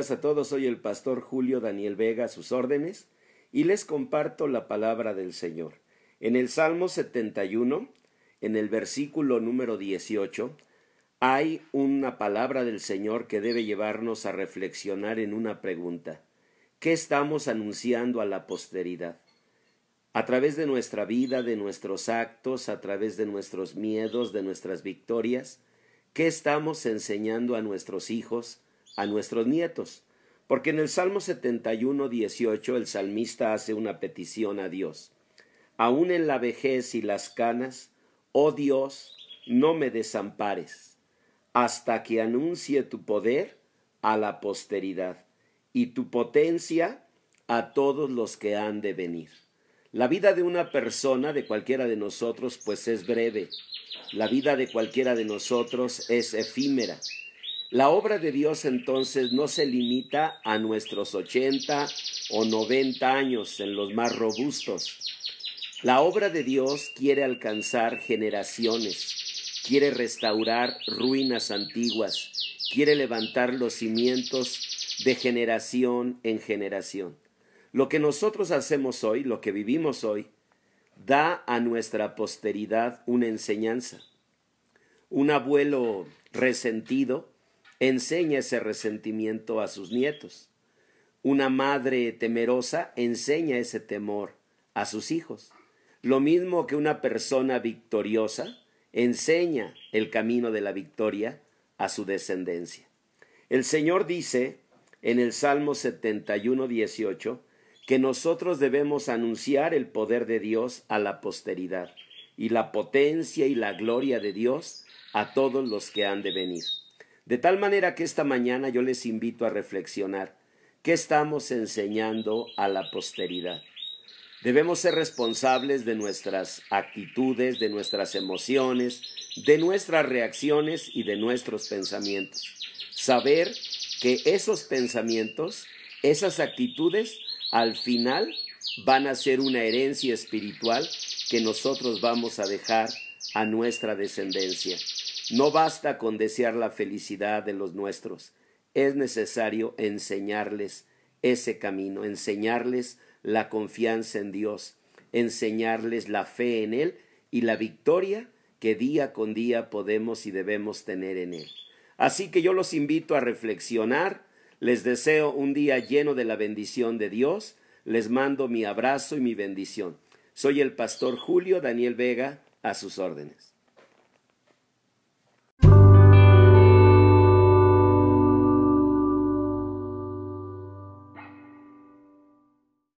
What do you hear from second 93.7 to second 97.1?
temor a sus hijos. Lo mismo que una